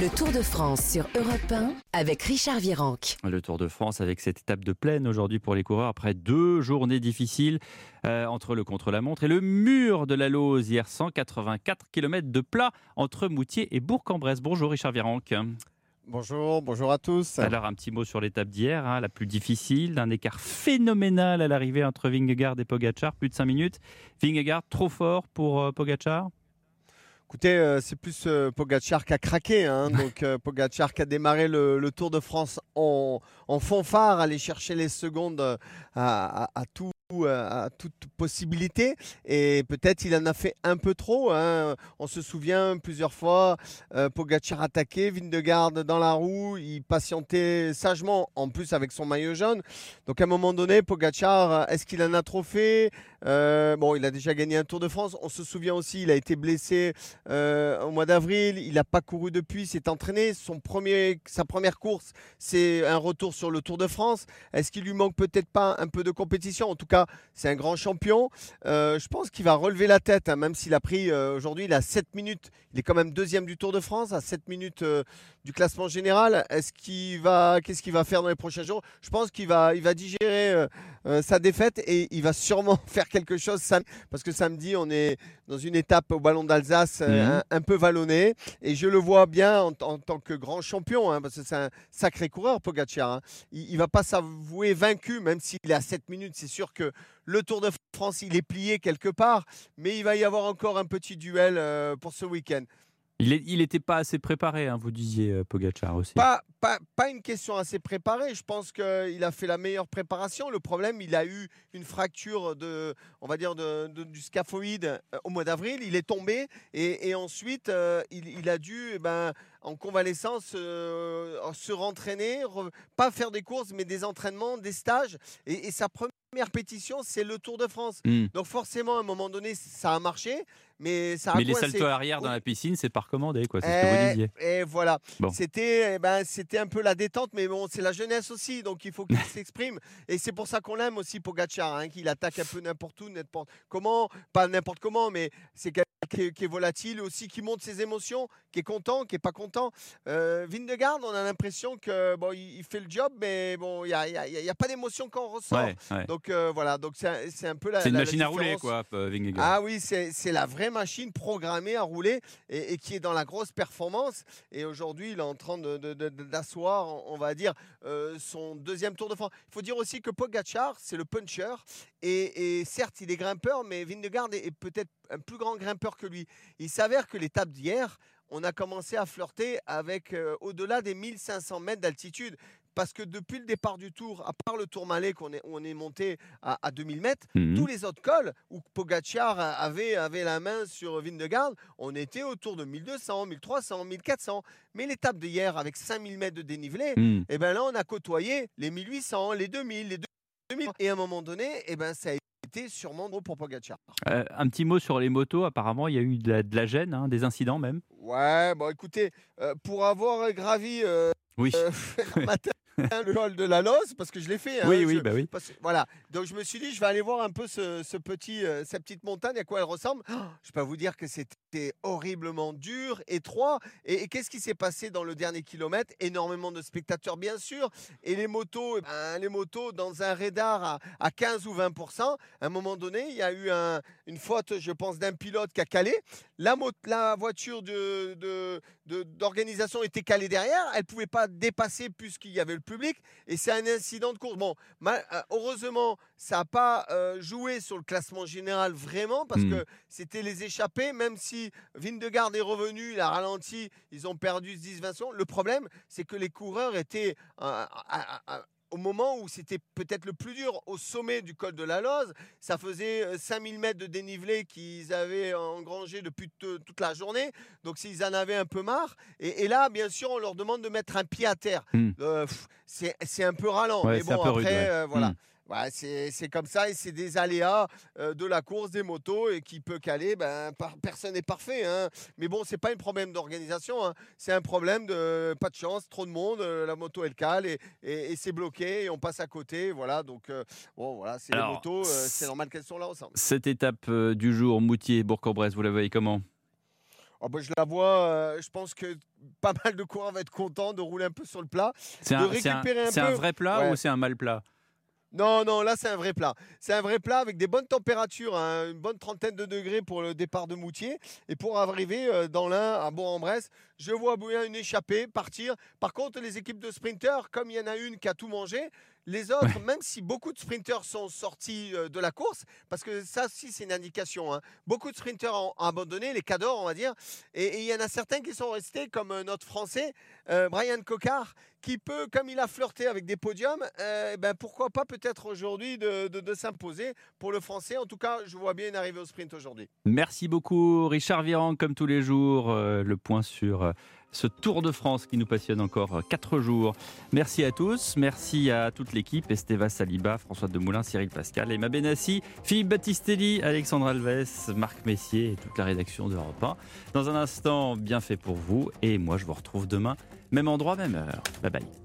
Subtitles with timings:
[0.00, 3.16] Le Tour de France sur Europe 1 avec Richard Virenque.
[3.22, 6.62] Le Tour de France avec cette étape de plaine aujourd'hui pour les coureurs après deux
[6.62, 7.60] journées difficiles
[8.04, 12.72] euh, entre le contre-la-montre et le mur de la Lose hier 184 km de plat
[12.96, 14.40] entre Moutier et Bourg-en-Bresse.
[14.40, 15.32] Bonjour Richard Virenque.
[16.08, 17.38] Bonjour, bonjour à tous.
[17.38, 21.46] Alors un petit mot sur l'étape d'hier, hein, la plus difficile, d'un écart phénoménal à
[21.46, 23.78] l'arrivée entre Vingegaard et Pogacar, plus de 5 minutes.
[24.20, 26.30] Vingegaard trop fort pour euh, Pogacar?
[27.26, 29.66] Écoutez, euh, c'est plus euh, Pogacar qui a craqué.
[29.66, 29.90] Hein.
[29.90, 34.74] donc euh, Pogacar qui a démarré le, Tour de France en, en, fanfare, aller chercher
[34.74, 35.58] les secondes
[35.94, 36.90] à, à tout
[37.22, 41.30] à, toute possibilité et peut-être il en a fait un peu trop.
[41.30, 41.76] Hein.
[42.00, 43.56] On se souvient plusieurs fois
[43.94, 49.34] euh, Pogacar attaqué, Vindegaard dans la roue, il patientait sagement en plus avec son maillot
[49.34, 49.62] jaune.
[50.06, 52.90] Donc à un moment donné, Pogacar, est-ce qu'il en a trop fait?
[53.24, 55.16] Euh, Bon, il a déjà gagné un Tour de France.
[55.22, 56.94] On se souvient aussi, il a été blessé
[57.28, 60.34] euh, au mois d'avril, il n'a pas couru depuis, s'est entraîné.
[60.34, 64.26] Son premier, sa première course, c'est un retour sur le Tour de France.
[64.52, 66.70] Est-ce qu'il lui manque peut-être pas un peu de compétition?
[66.70, 67.03] En tout cas,
[67.34, 68.30] c'est un grand champion.
[68.64, 71.64] Euh, je pense qu'il va relever la tête, hein, même s'il a pris euh, aujourd'hui,
[71.64, 72.50] il a 7 minutes.
[72.72, 75.04] Il est quand même deuxième du Tour de France, à 7 minutes euh,
[75.44, 76.44] du classement général.
[76.48, 78.82] Est-ce qu'il va, qu'est-ce qu'il va faire dans les prochains jours?
[79.02, 80.66] Je pense qu'il va, il va digérer
[81.20, 83.60] sa défaite et il va sûrement faire quelque chose
[84.10, 85.18] parce que samedi, on est
[85.48, 87.42] dans une étape au Ballon d'Alsace mhm.
[87.50, 91.34] un, peu vallonnée et je le vois bien en, tant que grand champion, hein, parce
[91.34, 93.12] que c'est un sacré coureur, Pogacar.
[93.12, 93.20] Hein.
[93.52, 96.32] Il, ne va pas s'avouer vaincu, même s'il est à 7 minutes.
[96.36, 96.83] C'est sûr que
[97.24, 99.44] le Tour de France, il est plié quelque part,
[99.76, 102.64] mais il va y avoir encore un petit duel euh, pour ce week-end.
[103.20, 106.14] Il n'était pas assez préparé, hein, vous disiez, euh, Pogacar aussi.
[106.14, 108.34] Pas, pas, pas, une question assez préparée.
[108.34, 110.50] Je pense qu'il a fait la meilleure préparation.
[110.50, 115.18] Le problème, il a eu une fracture de, on va dire, de, du scaphoïde euh,
[115.22, 115.80] au mois d'avril.
[115.82, 117.70] Il est tombé et, ensuite,
[118.10, 122.42] il, a dû, eh ben, en convalescence, se rentraîner,
[122.96, 125.18] pas faire des courses, mais des entraînements, des stages.
[125.46, 128.00] Et, et sa première première pétition, c'est le Tour de France.
[128.04, 128.26] Hmm.
[128.34, 130.44] Donc forcément, à un moment donné, ça a marché,
[130.84, 133.60] mais ça a Mais les saltos arrière dans la piscine, c'est pas recommandé, quoi.
[133.62, 134.30] C'est ce que vous eh, disiez.
[134.38, 134.98] Et voilà.
[135.32, 138.84] C'était, eh ben, c'était un peu la détente, mais bon, c'est la jeunesse aussi, donc
[138.84, 139.78] il faut qu'il s'exprime.
[140.08, 143.08] Et c'est pour ça qu'on l'aime aussi, Pogacar, hein, qu'il attaque un peu n'importe où,
[143.08, 145.72] n'importe comment, pas n'importe comment, mais c'est
[146.06, 149.70] qui est, volatile aussi, qui montre ses émotions, qui est content, qui est pas content.
[150.08, 153.94] Euh, Vindegarde, on a l'impression que bon, il, fait le job, mais bon, il n'y
[153.94, 155.68] a, y a, pas d'émotion quand on ressort.
[156.08, 157.80] Donc euh, voilà, donc c'est un, peu la.
[157.80, 159.44] C'est une machine à rouler, quoi, Vingegaard.
[159.44, 162.20] Ah oui, c'est la vraie machine programmée à rouler
[162.50, 164.24] et, qui est dans la grosse performance.
[164.52, 167.54] Et aujourd'hui, il est en train d'asseoir, on va dire,
[167.84, 169.30] euh, son deuxième Tour de France.
[169.48, 171.54] Il faut dire aussi que Pogacar, c'est le puncher.
[172.02, 176.26] Et, certes, il est grimpeur, mais Vindegarde est peut-être un plus grand grimpeur que lui.
[176.58, 177.98] Il s'avère que l'étape d'hier,
[178.28, 182.36] on a commencé à flirter avec euh, au-delà des 1500 mètres d'altitude.
[182.74, 185.62] Parce que depuis le départ du tour, à part le tour Malais qu'on est, on
[185.64, 187.56] est monté à, 2000 mètres, mhm.
[187.56, 192.56] tous les autres cols où Pogacar avait, avait la main sur Vindegarde, on était autour
[192.56, 194.42] de 1200, 1300, 1400.
[194.74, 197.24] Mais l'étape d'hier, avec 5000 mètres de dénivelé, mhm.
[197.28, 199.98] et eh ben là, on a côtoyé les 1800, les 2000, les
[200.50, 200.70] 2000.
[200.78, 202.14] Et à un moment donné, et eh ben, ça a
[202.68, 203.78] sûrement gros pour Pogacar.
[204.08, 205.44] Euh, un petit mot sur les motos.
[205.44, 207.80] Apparemment, il y a eu de la, gêne, hein, des incidents même.
[207.98, 209.10] Ouais, bon, écoutez,
[209.40, 211.52] euh, pour avoir gravi euh, oui.
[212.26, 212.50] matin
[213.06, 214.60] le col de la Loze parce que je l'ai fait.
[214.60, 215.28] Hein, oui, oui, bah oui.
[215.60, 215.86] voilà.
[216.10, 218.82] Donc je me suis dit, je vais aller voir un peu ce, petit, euh, cette
[218.82, 220.02] petite montagne, à quoi elle ressemble.
[220.10, 223.60] Oh, je peux vous dire que c'était horriblement dur, étroit.
[223.84, 225.94] Et, qu'est-ce qui s'est passé dans le dernier kilomètre?
[226.00, 227.70] Énormément de spectateurs, bien sûr.
[228.02, 232.16] Et les motos, eh ben, les motos dans un radar à, 15 ou 20 À
[232.46, 233.50] un moment donné, il y a eu
[234.06, 235.94] une faute, je pense, d'un pilote qui a calé.
[236.38, 236.56] La,
[236.86, 240.64] la voiture de, d'organisation était calée derrière.
[240.74, 244.18] Elle ne pouvait pas dépasser puisqu'il y avait le public et c'est un incident de
[244.18, 244.36] course.
[244.36, 244.54] Bon,
[244.86, 249.50] euh, heureusement, ça n'a pas euh, joué sur le classement général vraiment parce hmm.
[249.50, 254.56] que c'était les échappés, même si Vindegarde est revenu, il a ralenti, ils ont perdu
[254.56, 255.14] 10-20 secondes.
[255.16, 257.66] Le problème, c'est que les coureurs étaient euh,
[258.74, 262.12] au moment où c'était peut-être le plus dur, au sommet du col de la Loze,
[262.40, 267.30] ça faisait 5000 mètres de dénivelé qu'ils avaient engrangé depuis toute la journée.
[267.62, 268.96] Donc s'ils en avaient un peu marre.
[269.20, 271.64] Et, là, bien sûr, on leur demande de mettre un pied à terre.
[271.72, 271.92] Hmm.
[272.66, 273.84] c'est un peu ralent.
[273.84, 275.14] mais bon, après, voilà.
[275.48, 277.66] Hmm c'est comme ça et c'est des aléas
[277.98, 280.16] euh, de la course des motos et qui peut caler.
[280.16, 281.64] Ben, personne n'est parfait.
[281.64, 281.88] Hein.
[282.16, 283.84] Mais bon, c'est pas un problème d'organisation.
[283.84, 283.94] Hein.
[284.16, 287.46] C'est un problème de pas de chance, trop de monde, euh, la moto elle cale
[287.46, 289.70] et, et, c'est bloqué et on passe à côté.
[289.72, 290.44] Voilà, donc euh,
[290.76, 293.12] bon, voilà, c'est les motos, c'est normal qu'elles sont là ensemble.
[293.14, 296.20] Cette étape du jour, Moutier, Bourg-en-Bresse, vous la voyez comment?
[297.20, 298.96] Oh, bah, je la vois, euh, je pense que
[299.40, 301.72] pas mal de coureurs vont être contents de rouler un peu sur le plat.
[302.02, 303.70] C'est de un, un- un vrai plat Ouais.
[303.70, 304.42] ou c'est un mal plat?
[305.14, 306.34] Non, non, là c'est un vrai plat.
[306.58, 310.02] C'est un vrai plat avec des bonnes températures, hein, une bonne trentaine de degrés pour
[310.02, 310.98] le départ de Moutier.
[311.28, 315.54] Et pour arriver euh, dans l'Ain à Bourg-en-Bresse, je vois bien une échappée partir.
[315.78, 318.26] Par contre, les équipes de sprinteurs, comme il y en a une qui a tout
[318.26, 318.70] mangé,
[319.06, 323.04] les autres, même si beaucoup de sprinteurs sont sortis euh, de la course, parce que
[323.04, 326.74] ça aussi c'est une indication, hein, beaucoup de sprinteurs ont abandonné, les cadors on va
[326.74, 326.94] dire,
[327.34, 329.92] et il y en a certains qui sont restés, comme euh, notre Français,
[330.30, 334.68] euh, Brian Cocard, qui peut, comme il a flirté avec des podiums, euh, ben pourquoi
[334.68, 337.78] pas peut-être aujourd'hui de, de- de s'imposer pour le Français.
[337.78, 339.68] En tout cas, je vois bien une arrivée au sprint aujourd'hui.
[339.86, 342.50] Merci beaucoup, Richard Virand, comme tous les jours.
[342.50, 343.72] euh, le point sur
[344.14, 346.74] ce Tour de France qui nous passionne encore quatre jours.
[347.12, 352.22] Merci à tous, merci à toute l'équipe Esteva Saliba, François Demoulin, Cyril Pascal, Emma Benassi,
[352.42, 356.56] Philippe Battistelli, Alexandre Alves, Marc Messier et toute la rédaction d'Europe 1.
[356.94, 358.70] Dans un instant, bien fait pour vous.
[358.82, 359.96] Et moi, je vous retrouve demain,
[360.30, 361.22] même endroit, même heure.
[361.42, 361.66] Bye bye.